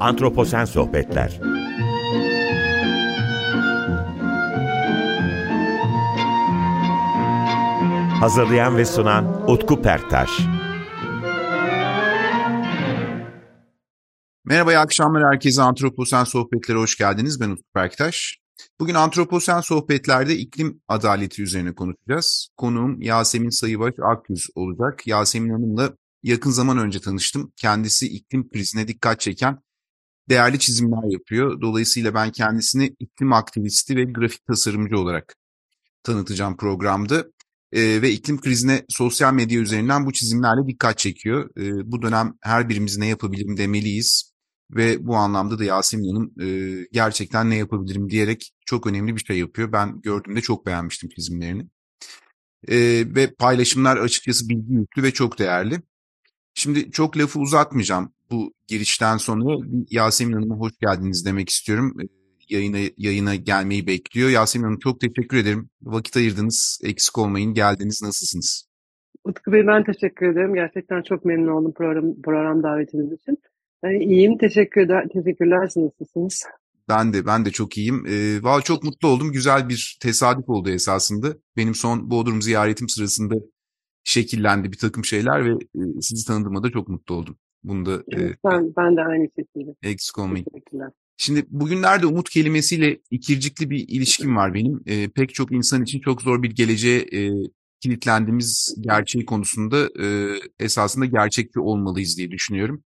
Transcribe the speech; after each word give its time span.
Antroposen 0.00 0.64
Sohbetler 0.64 1.40
Hazırlayan 8.20 8.76
ve 8.76 8.84
sunan 8.84 9.50
Utku 9.50 9.82
Perktaş 9.82 10.30
Merhaba, 14.44 14.72
iyi 14.72 14.78
akşamlar 14.78 15.32
herkese. 15.32 15.62
Antroposen 15.62 16.24
Sohbetlere 16.24 16.78
hoş 16.78 16.96
geldiniz. 16.96 17.40
Ben 17.40 17.50
Utku 17.50 17.68
Perktaş. 17.74 18.38
Bugün 18.80 18.94
Antroposen 18.94 19.60
Sohbetler'de 19.60 20.36
iklim 20.36 20.80
adaleti 20.88 21.42
üzerine 21.42 21.74
konuşacağız. 21.74 22.48
Konuğum 22.56 23.02
Yasemin 23.02 23.50
Sayıbaş 23.50 23.94
Akyüz 24.02 24.46
olacak. 24.54 25.06
Yasemin 25.06 25.50
Hanım'la 25.50 25.92
yakın 26.22 26.50
zaman 26.50 26.78
önce 26.78 27.00
tanıştım. 27.00 27.52
Kendisi 27.56 28.06
iklim 28.06 28.50
krizine 28.50 28.88
dikkat 28.88 29.20
çeken 29.20 29.58
değerli 30.30 30.58
çizimler 30.58 31.12
yapıyor. 31.12 31.60
Dolayısıyla 31.60 32.14
ben 32.14 32.32
kendisini 32.32 32.96
iklim 33.00 33.32
aktivisti 33.32 33.96
ve 33.96 34.04
grafik 34.04 34.46
tasarımcı 34.46 34.98
olarak 34.98 35.36
tanıtacağım 36.02 36.56
programda. 36.56 37.24
Ee, 37.72 38.02
ve 38.02 38.10
iklim 38.10 38.40
krizine 38.40 38.84
sosyal 38.88 39.34
medya 39.34 39.60
üzerinden 39.60 40.06
bu 40.06 40.12
çizimlerle 40.12 40.66
dikkat 40.68 40.98
çekiyor. 40.98 41.50
Ee, 41.58 41.92
bu 41.92 42.02
dönem 42.02 42.34
her 42.42 42.68
birimiz 42.68 42.98
ne 42.98 43.06
yapabilirim 43.06 43.56
demeliyiz. 43.56 44.32
Ve 44.70 45.06
bu 45.06 45.16
anlamda 45.16 45.58
da 45.58 45.64
Yasemin 45.64 46.14
Hanım 46.14 46.32
e, 46.40 46.86
gerçekten 46.92 47.50
ne 47.50 47.56
yapabilirim 47.56 48.10
diyerek 48.10 48.52
çok 48.66 48.86
önemli 48.86 49.16
bir 49.16 49.24
şey 49.24 49.38
yapıyor. 49.38 49.72
Ben 49.72 50.00
gördüğümde 50.00 50.40
çok 50.40 50.66
beğenmiştim 50.66 51.08
çizimlerini. 51.08 51.66
E, 52.68 52.76
ve 53.14 53.34
paylaşımlar 53.34 53.96
açıkçası 53.96 54.48
bilgi 54.48 54.72
yüklü 54.72 55.02
ve 55.02 55.12
çok 55.12 55.38
değerli. 55.38 55.82
Şimdi 56.54 56.90
çok 56.90 57.18
lafı 57.18 57.40
uzatmayacağım. 57.40 58.12
Bu 58.30 58.52
girişten 58.66 59.16
sonra 59.16 59.66
Yasemin 59.90 60.32
Hanım'a 60.32 60.56
hoş 60.56 60.72
geldiniz 60.80 61.26
demek 61.26 61.48
istiyorum. 61.48 61.96
E, 62.00 62.04
yayına, 62.48 62.78
yayına 62.96 63.34
gelmeyi 63.34 63.86
bekliyor. 63.86 64.30
Yasemin 64.30 64.64
Hanım 64.64 64.78
çok 64.78 65.00
teşekkür 65.00 65.36
ederim. 65.36 65.70
Vakit 65.82 66.16
ayırdınız, 66.16 66.80
eksik 66.84 67.18
olmayın, 67.18 67.54
geldiniz. 67.54 68.02
Nasılsınız? 68.02 68.70
Utku 69.24 69.52
Bey 69.52 69.66
ben 69.66 69.84
teşekkür 69.84 70.32
ederim. 70.32 70.54
Gerçekten 70.54 71.02
çok 71.02 71.24
memnun 71.24 71.52
oldum 71.52 71.72
program, 71.72 72.22
program 72.22 72.62
davetiniz 72.62 73.12
için. 73.12 73.38
Ben 73.82 74.00
iyiyim. 74.00 74.38
Teşekkür 74.38 74.80
eder, 74.80 75.06
teşekkürler. 75.12 75.68
Siz 75.68 75.82
nasılsınız? 75.82 76.44
Ben 76.88 77.12
de 77.12 77.26
ben 77.26 77.44
de 77.44 77.50
çok 77.50 77.78
iyiyim. 77.78 78.06
Ee, 78.06 78.42
Valla 78.42 78.62
çok 78.62 78.84
mutlu 78.84 79.08
oldum. 79.08 79.32
Güzel 79.32 79.68
bir 79.68 79.98
tesadüf 80.02 80.48
oldu 80.48 80.70
esasında. 80.70 81.36
Benim 81.56 81.74
son 81.74 82.10
Bodrum 82.10 82.42
ziyaretim 82.42 82.88
sırasında 82.88 83.34
şekillendi 84.04 84.72
bir 84.72 84.78
takım 84.78 85.04
şeyler 85.04 85.44
ve 85.44 85.50
e, 85.50 85.80
sizi 86.00 86.26
tanıdığıma 86.26 86.62
da 86.62 86.70
çok 86.70 86.88
mutlu 86.88 87.14
oldum. 87.14 87.36
Bunda 87.64 87.94
e, 87.94 88.02
Evet, 88.16 88.38
ben, 88.44 88.72
ben 88.76 88.96
de 88.96 89.00
aynı 89.00 89.28
şekilde. 89.38 89.74
eksik 89.82 90.18
olmayın. 90.18 90.46
Şimdi 91.16 91.44
bugünlerde 91.48 92.06
umut 92.06 92.30
kelimesiyle 92.30 93.00
ikircikli 93.10 93.70
bir 93.70 93.88
ilişkim 93.88 94.36
var 94.36 94.54
benim. 94.54 94.82
E, 94.86 95.08
pek 95.08 95.34
çok 95.34 95.52
insan 95.52 95.82
için 95.82 96.00
çok 96.00 96.22
zor 96.22 96.42
bir 96.42 96.50
geleceğe 96.50 97.00
e, 97.00 97.30
kilitlendiğimiz 97.80 98.76
gerçeği 98.80 99.24
konusunda 99.26 99.88
e, 100.02 100.36
esasında 100.60 101.06
gerçekçi 101.06 101.60
olmalıyız 101.60 102.18
diye 102.18 102.30
düşünüyorum. 102.30 102.84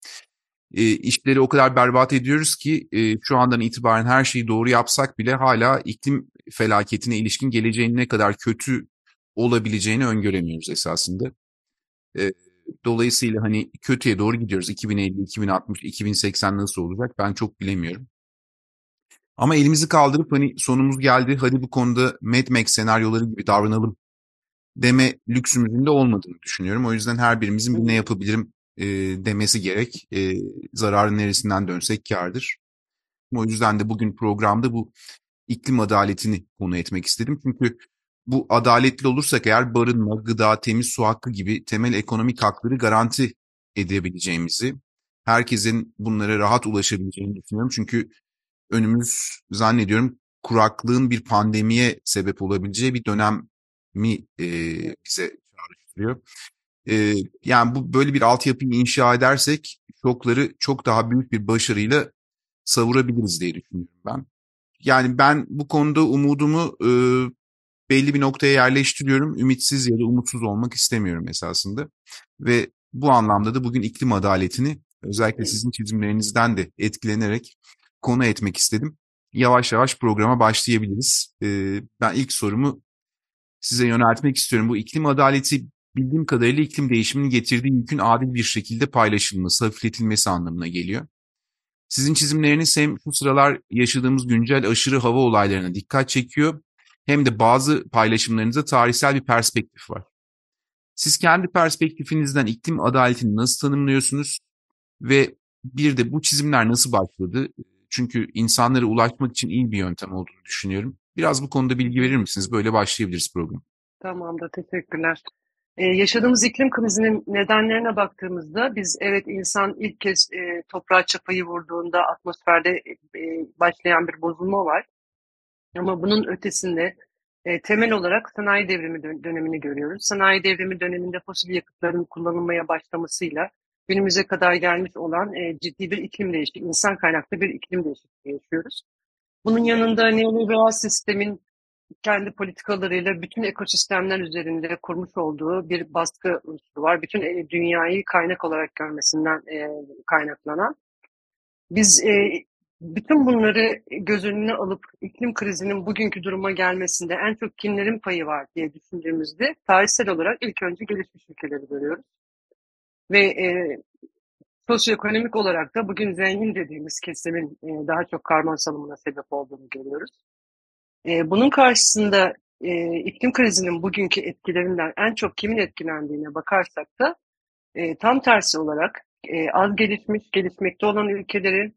E, 0.73 0.91
işleri 0.91 1.39
o 1.39 1.49
kadar 1.49 1.75
berbat 1.75 2.13
ediyoruz 2.13 2.55
ki 2.55 2.87
e, 2.91 3.19
şu 3.21 3.37
andan 3.37 3.61
itibaren 3.61 4.05
her 4.05 4.23
şeyi 4.23 4.47
doğru 4.47 4.69
yapsak 4.69 5.19
bile 5.19 5.33
hala 5.33 5.79
iklim 5.79 6.31
felaketine 6.52 7.17
ilişkin 7.17 7.49
geleceğin 7.49 7.95
ne 7.95 8.07
kadar 8.07 8.37
kötü 8.37 8.87
olabileceğini 9.35 10.07
öngöremiyoruz 10.07 10.69
esasında. 10.69 11.31
E, 12.19 12.31
dolayısıyla 12.86 13.42
hani 13.42 13.72
kötüye 13.81 14.20
doğru 14.20 14.38
gidiyoruz. 14.38 14.70
2050, 14.70 15.22
2060, 15.22 15.83
2080 15.83 16.58
nasıl 16.58 16.81
olacak 16.81 17.16
ben 17.17 17.33
çok 17.33 17.59
bilemiyorum. 17.61 18.08
Ama 19.38 19.56
elimizi 19.56 19.89
kaldırıp 19.89 20.31
hani 20.31 20.53
sonumuz 20.58 20.99
geldi 20.99 21.37
hadi 21.42 21.61
bu 21.61 21.70
konuda 21.70 22.17
Mad 22.21 22.49
Max 22.49 22.67
senaryoları 22.67 23.26
gibi 23.26 23.48
davranalım 23.48 23.98
deme 24.77 25.20
lüksümüzün 25.30 25.86
de 25.86 25.89
olmadığını 25.89 26.42
düşünüyorum. 26.45 26.86
O 26.86 26.93
yüzden 26.93 27.17
her 27.17 27.42
birimizin 27.42 27.76
bir 27.76 27.87
ne 27.87 27.93
yapabilirim 27.93 28.54
e, 28.77 28.86
demesi 29.26 29.61
gerek. 29.61 30.08
E, 30.14 30.33
zararın 30.73 31.17
neresinden 31.17 31.67
dönsek 31.67 32.05
kârdır. 32.10 32.58
O 33.36 33.45
yüzden 33.45 33.80
de 33.80 33.89
bugün 33.89 34.16
programda 34.16 34.73
bu 34.73 34.92
iklim 35.48 35.80
adaletini 35.80 36.45
konu 36.60 36.77
etmek 36.77 37.05
istedim. 37.05 37.39
Çünkü 37.43 37.77
bu 38.27 38.45
adaletli 38.49 39.08
olursak 39.08 39.48
eğer 39.48 39.73
barınma, 39.73 40.15
gıda, 40.15 40.61
temiz 40.61 40.88
su 40.88 41.04
hakkı 41.05 41.32
gibi 41.32 41.65
temel 41.65 41.93
ekonomik 41.93 42.43
hakları 42.43 42.77
garanti 42.77 43.33
edebileceğimizi, 43.76 44.76
herkesin 45.26 45.95
bunlara 45.99 46.39
rahat 46.39 46.67
ulaşabileceğini 46.67 47.36
düşünüyorum. 47.36 47.70
Çünkü 47.76 48.10
önümüz 48.71 49.39
zannediyorum 49.52 50.20
kuraklığın 50.43 51.10
bir 51.10 51.23
pandemiye 51.23 51.99
sebep 52.05 52.42
olabileceği 52.42 52.93
bir 52.93 53.05
dönemi 53.05 54.26
e, 54.39 54.45
bize 55.05 55.37
çağrıştırıyor. 55.55 56.21
E, 56.89 57.16
yani 57.45 57.76
bu 57.76 57.93
böyle 57.93 58.14
bir 58.14 58.21
altyapıyı 58.21 58.71
inşa 58.71 59.14
edersek 59.16 59.80
şokları 60.02 60.54
çok 60.60 60.86
daha 60.86 61.11
büyük 61.11 61.32
bir 61.32 61.48
başarıyla 61.48 62.11
savurabiliriz 62.66 63.42
diye 63.42 63.54
düşünüyorum 63.55 63.93
ben. 64.05 64.26
Yani 64.83 65.17
ben 65.17 65.45
bu 65.49 65.67
konuda 65.67 66.02
umudumu 66.04 66.77
e, 66.86 66.89
belli 67.89 68.14
bir 68.14 68.21
noktaya 68.21 68.53
yerleştiriyorum. 68.53 69.39
Ümitsiz 69.39 69.87
ya 69.87 69.99
da 69.99 70.05
umutsuz 70.05 70.43
olmak 70.43 70.73
istemiyorum 70.73 71.30
esasında. 71.30 71.89
Ve 72.39 72.71
bu 72.93 73.11
anlamda 73.11 73.55
da 73.55 73.64
bugün 73.64 73.81
iklim 73.81 74.14
adaletini 74.14 74.80
özellikle 75.03 75.45
sizin 75.45 75.71
çizimlerinizden 75.71 76.58
de 76.58 76.71
etkilenerek 76.77 77.58
konu 78.02 78.25
etmek 78.25 78.58
istedim. 78.58 78.98
Yavaş 79.33 79.71
yavaş 79.71 79.98
programa 79.98 80.39
başlayabiliriz. 80.39 81.33
Ee, 81.43 81.81
ben 82.02 82.14
ilk 82.15 82.33
sorumu 82.33 82.81
size 83.61 83.87
yöneltmek 83.87 84.37
istiyorum. 84.37 84.69
Bu 84.69 84.77
iklim 84.77 85.05
adaleti 85.05 85.65
bildiğim 85.95 86.25
kadarıyla 86.25 86.64
iklim 86.64 86.89
değişiminin 86.89 87.30
getirdiği 87.30 87.73
yükün 87.73 87.98
adil 87.98 88.33
bir 88.33 88.43
şekilde 88.43 88.86
paylaşılması, 88.86 89.65
hafifletilmesi 89.65 90.30
anlamına 90.30 90.67
geliyor. 90.67 91.08
Sizin 91.89 92.14
çizimleriniz 92.14 92.77
hem 92.77 92.99
şu 93.04 93.14
sıralar 93.14 93.59
yaşadığımız 93.69 94.27
güncel 94.27 94.67
aşırı 94.67 94.98
hava 94.98 95.19
olaylarına 95.19 95.75
dikkat 95.75 96.09
çekiyor 96.09 96.61
hem 97.07 97.25
de 97.25 97.39
bazı 97.39 97.89
paylaşımlarınızda 97.89 98.65
tarihsel 98.65 99.15
bir 99.15 99.25
perspektif 99.25 99.89
var. 99.89 100.03
Siz 100.95 101.17
kendi 101.17 101.47
perspektifinizden 101.47 102.45
iklim 102.45 102.79
adaletini 102.79 103.35
nasıl 103.35 103.67
tanımlıyorsunuz 103.67 104.39
ve 105.01 105.35
bir 105.63 105.97
de 105.97 106.11
bu 106.11 106.21
çizimler 106.21 106.69
nasıl 106.69 106.91
başladı? 106.91 107.47
Çünkü 107.89 108.27
insanlara 108.33 108.85
ulaşmak 108.85 109.31
için 109.31 109.49
iyi 109.49 109.71
bir 109.71 109.77
yöntem 109.77 110.13
olduğunu 110.13 110.45
düşünüyorum. 110.45 110.97
Biraz 111.17 111.43
bu 111.43 111.49
konuda 111.49 111.79
bilgi 111.79 112.01
verir 112.01 112.17
misiniz? 112.17 112.51
Böyle 112.51 112.73
başlayabiliriz 112.73 113.33
program. 113.33 113.61
Tamamdır. 113.99 114.49
Teşekkürler. 114.49 115.21
Ee, 115.77 115.85
yaşadığımız 115.85 116.43
iklim 116.43 116.69
krizinin 116.69 117.23
nedenlerine 117.27 117.95
baktığımızda 117.95 118.75
biz 118.75 118.97
evet 119.01 119.23
insan 119.27 119.75
ilk 119.79 119.99
kez 119.99 120.29
e, 120.33 120.63
toprağa 120.69 121.05
çapayı 121.05 121.43
vurduğunda 121.43 122.01
atmosferde 122.01 122.69
e, 123.15 123.21
başlayan 123.59 124.07
bir 124.07 124.21
bozulma 124.21 124.65
var. 124.65 124.85
Ama 125.77 126.02
bunun 126.02 126.27
ötesinde 126.27 126.95
e, 127.45 127.61
temel 127.61 127.92
olarak 127.92 128.31
sanayi 128.36 128.69
devrimi 128.69 129.04
dön- 129.04 129.24
dönemini 129.24 129.60
görüyoruz. 129.60 130.06
Sanayi 130.06 130.44
devrimi 130.44 130.80
döneminde 130.80 131.19
fosil 131.25 131.50
yakıtların 131.50 132.04
kullanılmaya 132.04 132.68
başlamasıyla 132.68 133.50
günümüze 133.88 134.27
kadar 134.27 134.54
gelmiş 134.54 134.98
olan 134.98 135.33
e, 135.36 135.60
ciddi 135.60 135.92
bir 135.92 135.98
iklim 135.98 136.33
değişikliği, 136.33 136.63
insan 136.63 136.95
kaynaklı 136.95 137.42
bir 137.42 137.50
iklim 137.50 137.86
değişikliği 137.86 138.33
yaşıyoruz. 138.33 138.81
Bunun 139.45 139.63
yanında 139.63 140.10
neoliberal 140.10 140.71
sistemin 140.71 141.42
kendi 142.01 142.31
politikalarıyla 142.31 143.21
bütün 143.21 143.44
ekosistemler 143.44 144.19
üzerinde 144.19 144.77
kurmuş 144.81 145.18
olduğu 145.18 145.69
bir 145.69 145.94
baskı 145.94 146.42
unsuru 146.44 146.81
var. 146.81 147.01
Bütün 147.01 147.21
e, 147.21 147.50
dünyayı 147.50 148.04
kaynak 148.06 148.44
olarak 148.45 148.75
görmesinden 148.75 149.42
e, 149.51 149.69
kaynaklanan. 150.06 150.75
Biz 151.72 152.04
e, 152.04 152.44
bütün 152.81 153.25
bunları 153.25 153.81
göz 153.91 154.25
önüne 154.25 154.53
alıp 154.53 154.85
iklim 155.01 155.33
krizinin 155.33 155.85
bugünkü 155.85 156.24
duruma 156.24 156.51
gelmesinde 156.51 157.13
en 157.13 157.35
çok 157.35 157.57
kimlerin 157.57 158.00
payı 158.00 158.25
var 158.25 158.47
diye 158.56 158.74
düşündüğümüzde 158.74 159.56
tarihsel 159.68 160.09
olarak 160.09 160.38
ilk 160.41 160.63
önce 160.63 160.85
gelişmiş 160.85 161.29
ülkeleri 161.29 161.68
görüyoruz. 161.68 162.06
Ve 163.12 163.19
e, 163.19 163.77
sosyoekonomik 164.68 165.35
olarak 165.35 165.75
da 165.75 165.88
bugün 165.88 166.13
zengin 166.13 166.56
dediğimiz 166.56 167.00
kesimin 167.00 167.57
e, 167.63 167.88
daha 167.88 168.03
çok 168.12 168.24
karbon 168.24 168.56
salımına 168.56 168.95
sebep 168.97 169.25
olduğunu 169.31 169.69
görüyoruz. 169.69 170.12
E, 171.07 171.29
bunun 171.29 171.50
karşısında 171.50 172.33
e, 172.62 173.00
iklim 173.00 173.33
krizinin 173.33 173.83
bugünkü 173.83 174.21
etkilerinden 174.21 174.94
en 174.97 175.15
çok 175.15 175.38
kimin 175.38 175.57
etkilendiğine 175.57 176.35
bakarsak 176.35 176.88
da 177.00 177.15
e, 177.75 177.95
tam 177.95 178.19
tersi 178.19 178.59
olarak 178.59 179.06
e, 179.27 179.50
az 179.50 179.75
gelişmiş, 179.75 180.24
gelişmekte 180.31 180.85
olan 180.85 181.07
ülkeleri 181.07 181.74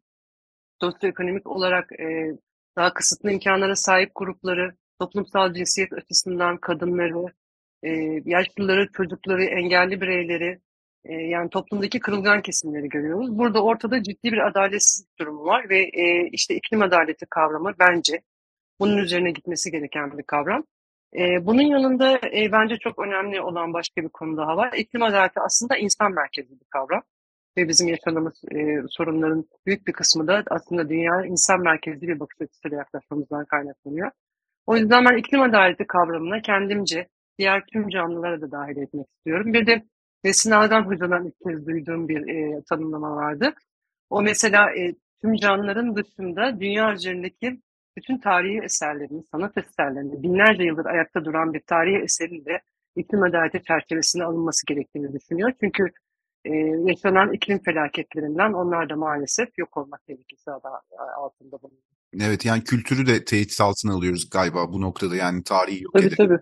sosyoekonomik 0.81 1.47
olarak 1.47 1.93
e, 1.93 2.37
daha 2.77 2.94
kısıtlı 2.94 3.32
imkanlara 3.32 3.77
sahip 3.77 4.12
grupları, 4.15 4.75
toplumsal 5.00 5.55
cinsiyet 5.55 5.93
açısından 5.93 6.56
kadınları, 6.59 7.27
e, 7.82 7.91
yaşlıları, 8.25 8.88
çocukları, 8.93 9.44
engelli 9.44 10.00
bireyleri 10.00 10.61
E, 11.05 11.12
yani 11.15 11.50
toplumdaki 11.50 12.00
kırılgan 12.00 12.43
kesimleri 12.43 12.88
görüyoruz. 12.88 13.38
Burada 13.38 13.62
ortada 13.65 14.03
ciddi 14.03 14.32
bir 14.32 14.47
adaletsizlik 14.49 15.19
durumu 15.19 15.44
var 15.44 15.69
ve 15.71 15.79
e, 15.82 16.29
işte 16.32 16.55
iklim 16.55 16.83
adaleti 16.83 17.26
kavramı 17.31 17.75
bence 17.79 18.23
bunun 18.81 18.97
üzerine 18.99 19.31
gitmesi 19.31 19.71
gereken 19.71 20.19
bir 20.19 20.23
kavram. 20.23 20.65
E, 21.17 21.47
bunun 21.47 21.62
yanında 21.62 22.17
e, 22.17 22.53
bence 22.53 22.76
çok 22.79 22.99
önemli 22.99 23.41
olan 23.41 23.73
başka 23.73 24.03
bir 24.03 24.09
konu 24.09 24.37
daha 24.37 24.56
var. 24.56 24.73
İklim 24.76 25.03
adaleti 25.03 25.41
aslında 25.41 25.76
insan 25.76 26.12
merkezli 26.12 26.61
bir 26.61 26.67
kavram. 26.71 27.03
Ve 27.56 27.69
bizim 27.69 27.88
yaşadığımız 27.88 28.44
e, 28.55 28.82
sorunların 28.88 29.44
büyük 29.67 29.87
bir 29.87 29.93
kısmı 29.93 30.26
da 30.26 30.44
aslında 30.50 30.88
dünya 30.88 31.25
insan 31.25 31.61
merkezli 31.61 32.08
bir 32.08 32.20
bakış 32.20 32.41
açısıyla 32.41 32.76
yaklaşmamızdan 32.76 33.44
kaynaklanıyor. 33.44 34.11
O 34.67 34.76
yüzden 34.76 35.05
ben 35.05 35.17
iklim 35.17 35.43
adaleti 35.43 35.87
kavramına 35.87 36.43
kendimce 36.43 37.08
diğer 37.38 37.64
tüm 37.73 37.88
canlılara 37.88 38.41
da 38.41 38.50
dahil 38.50 38.76
etmek 38.76 39.06
istiyorum. 39.08 39.52
Bir 39.52 39.67
de 39.67 39.82
Nesin 40.25 40.50
Algan 40.50 40.82
Hoca'dan 40.82 41.26
ilk 41.26 41.35
kez 41.49 41.67
duyduğum 41.67 42.08
bir 42.08 42.29
e, 42.29 42.62
tanımlama 42.69 43.17
vardı. 43.17 43.55
O 44.11 44.23
mesela 44.23 44.70
e, 44.76 44.94
tüm 45.23 45.35
canlıların 45.35 45.97
dışında 45.97 46.61
dünya 46.61 46.93
üzerindeki 46.93 47.61
bütün 47.97 48.19
tarihi 48.19 48.61
eserlerin, 48.64 49.26
sanat 49.32 49.58
eserlerinin 49.58 50.23
binlerce 50.23 50.62
yıldır 50.62 50.87
ayakta 50.87 51.25
duran 51.25 51.55
bir 51.55 51.61
tarihi 51.61 52.02
eserin 52.02 52.44
de 52.44 52.61
iklim 52.97 53.23
adaleti 53.23 53.62
çerçevesine 53.62 54.25
alınması 54.25 54.67
gerektiğini 54.67 55.12
düşünüyor. 55.12 55.52
Çünkü 55.61 55.91
e, 56.45 56.51
yaşanan 56.85 57.33
iklim 57.33 57.59
felaketlerinden 57.59 58.53
onlar 58.53 58.91
da 58.91 58.97
maalesef 58.97 59.59
yok 59.59 59.77
olma 59.77 59.99
tehlikesi 60.07 60.51
altında 61.17 61.63
bulunuyor. 61.63 61.83
Evet 62.21 62.45
yani 62.45 62.65
kültürü 62.65 63.07
de 63.07 63.25
tehdit 63.25 63.61
altına 63.61 63.95
alıyoruz 63.95 64.31
galiba 64.31 64.73
bu 64.73 64.81
noktada 64.81 65.17
yani 65.17 65.43
tarihi 65.43 65.83
yok 65.83 65.93
tabii, 65.93 66.07
ederek. 66.07 66.17
Tabii 66.17 66.39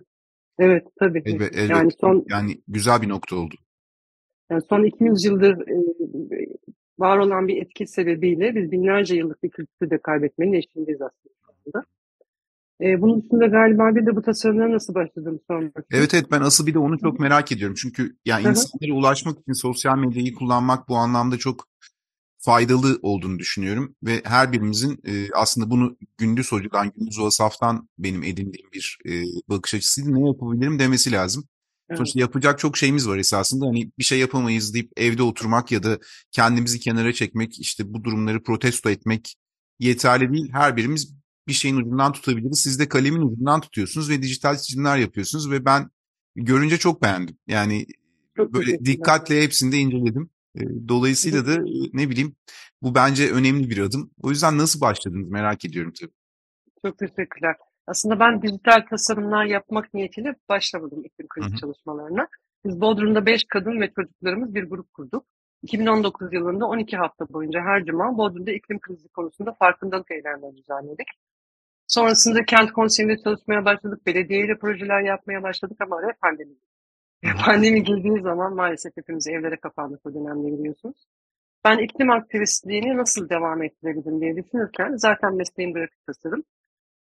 Evet 0.59 0.87
tabii. 0.99 1.21
Elbe, 1.25 1.45
elbet. 1.45 1.69
Yani, 1.69 1.91
son, 2.01 2.25
yani 2.29 2.61
güzel 2.67 3.01
bir 3.01 3.09
nokta 3.09 3.35
oldu. 3.35 3.55
Yani 4.49 4.61
son 4.69 4.83
200 4.83 5.25
yıldır 5.25 5.67
e, 5.67 5.75
var 6.99 7.17
olan 7.17 7.47
bir 7.47 7.61
etki 7.61 7.87
sebebiyle 7.87 8.55
biz 8.55 8.71
binlerce 8.71 9.15
yıllık 9.15 9.43
bir 9.43 9.49
kültürü 9.49 9.89
de 9.89 9.97
kaybetmenin 9.97 10.53
eşiğindeyiz 10.53 11.01
aslında. 11.01 11.85
E, 12.81 13.01
bunun 13.01 13.21
dışında 13.21 13.47
galiba 13.47 13.95
bir 13.95 14.05
de 14.05 14.15
bu 14.15 14.21
tasarımlara 14.21 14.73
nasıl 14.73 14.95
başladığını 14.95 15.39
sormak 15.47 15.85
Evet 15.91 16.13
evet 16.13 16.25
ben 16.31 16.41
asıl 16.41 16.67
bir 16.67 16.73
de 16.73 16.79
onu 16.79 16.99
çok 16.99 17.19
merak 17.19 17.51
ediyorum. 17.51 17.75
Çünkü 17.81 18.17
yani 18.25 18.41
insanlara 18.47 18.93
ulaşmak 18.93 19.39
için 19.39 19.53
sosyal 19.53 19.97
medyayı 19.97 20.35
kullanmak 20.35 20.89
bu 20.89 20.95
anlamda 20.95 21.37
çok 21.37 21.67
faydalı 22.39 22.99
olduğunu 23.01 23.39
düşünüyorum. 23.39 23.95
Ve 24.03 24.21
her 24.23 24.51
birimizin 24.51 24.99
e, 25.07 25.27
aslında 25.35 25.69
bunu 25.69 25.97
gündüz 26.17 26.51
hocadan, 26.51 26.91
gündüz 26.97 27.19
Asaf'tan 27.19 27.89
benim 27.97 28.23
edindiğim 28.23 28.69
bir 28.73 28.97
e, 29.05 29.23
bakış 29.49 29.73
açısıydı. 29.73 30.13
Ne 30.13 30.27
yapabilirim 30.27 30.79
demesi 30.79 31.11
lazım. 31.11 31.43
Evet. 31.89 31.97
Sonuçta 31.97 32.19
yapacak 32.19 32.59
çok 32.59 32.77
şeyimiz 32.77 33.07
var 33.07 33.17
esasında. 33.17 33.65
Hani 33.65 33.91
bir 33.99 34.03
şey 34.03 34.19
yapamayız 34.19 34.73
deyip 34.73 34.91
evde 34.97 35.23
oturmak 35.23 35.71
ya 35.71 35.83
da 35.83 35.99
kendimizi 36.31 36.79
kenara 36.79 37.13
çekmek, 37.13 37.59
işte 37.59 37.93
bu 37.93 38.03
durumları 38.03 38.43
protesto 38.43 38.89
etmek 38.89 39.35
yeterli 39.79 40.33
değil. 40.33 40.49
Her 40.51 40.77
birimiz 40.77 41.18
bir 41.49 41.53
şeyin 41.53 41.77
ucundan 41.77 42.11
tutabiliriz. 42.11 42.61
Siz 42.63 42.79
de 42.79 42.89
kalemin 42.89 43.21
ucundan 43.21 43.61
tutuyorsunuz 43.61 44.09
ve 44.09 44.21
dijital 44.21 44.57
çizimler 44.57 44.97
yapıyorsunuz 44.97 45.51
ve 45.51 45.65
ben 45.65 45.89
görünce 46.35 46.77
çok 46.77 47.03
beğendim. 47.03 47.37
Yani 47.47 47.85
çok 48.37 48.53
böyle 48.53 48.85
dikkatle 48.85 49.43
hepsini 49.43 49.71
de 49.71 49.77
inceledim. 49.77 50.29
Dolayısıyla 50.87 51.47
da 51.47 51.57
ne 51.93 52.09
bileyim 52.09 52.35
bu 52.81 52.95
bence 52.95 53.31
önemli 53.31 53.69
bir 53.69 53.77
adım. 53.77 54.11
O 54.21 54.29
yüzden 54.29 54.57
nasıl 54.57 54.81
başladınız 54.81 55.29
merak 55.29 55.65
ediyorum 55.65 55.93
tabii. 55.99 56.11
Çok 56.85 56.97
teşekkürler. 56.97 57.55
Aslında 57.87 58.19
ben 58.19 58.41
dijital 58.41 58.85
tasarımlar 58.89 59.45
yapmak 59.45 59.93
niyetiyle 59.93 60.35
başlamadım 60.49 61.03
iklim 61.05 61.27
krizi 61.27 61.55
çalışmalarına. 61.55 62.27
Biz 62.65 62.81
Bodrum'da 62.81 63.25
5 63.25 63.43
kadın 63.49 63.81
ve 63.81 63.91
çocuklarımız 63.95 64.55
bir 64.55 64.63
grup 64.63 64.93
kurduk. 64.93 65.25
2019 65.63 66.33
yılında 66.33 66.65
12 66.65 66.97
hafta 66.97 67.29
boyunca 67.29 67.61
her 67.61 67.85
cuma 67.85 68.17
Bodrum'da 68.17 68.51
iklim 68.51 68.79
krizi 68.79 69.07
konusunda 69.07 69.53
farkındalık 69.59 70.11
eylemleri 70.11 70.57
düzenledik. 70.57 71.07
Sonrasında 71.89 72.45
kent 72.45 72.71
konseyinde 72.71 73.17
çalışmaya 73.23 73.65
başladık, 73.65 74.05
belediyeyle 74.05 74.57
projeler 74.57 75.01
yapmaya 75.01 75.43
başladık 75.43 75.77
ama 75.81 75.97
araya 75.97 76.13
pandemi. 76.21 76.55
Pandemi 77.45 77.83
girdiği 77.83 78.21
zaman 78.21 78.55
maalesef 78.55 78.97
hepimiz 78.97 79.27
evlere 79.27 79.57
kapandık 79.57 80.05
o 80.05 80.13
dönemde 80.13 80.59
biliyorsunuz. 80.59 81.07
Ben 81.65 81.77
iklim 81.77 82.11
aktivistliğini 82.11 82.97
nasıl 82.97 83.29
devam 83.29 83.63
ettirebilirim 83.63 84.21
diye 84.21 84.35
düşünürken 84.35 84.95
zaten 84.95 85.35
mesleğim 85.35 85.73
grafik 85.73 86.05
tasarım. 86.05 86.43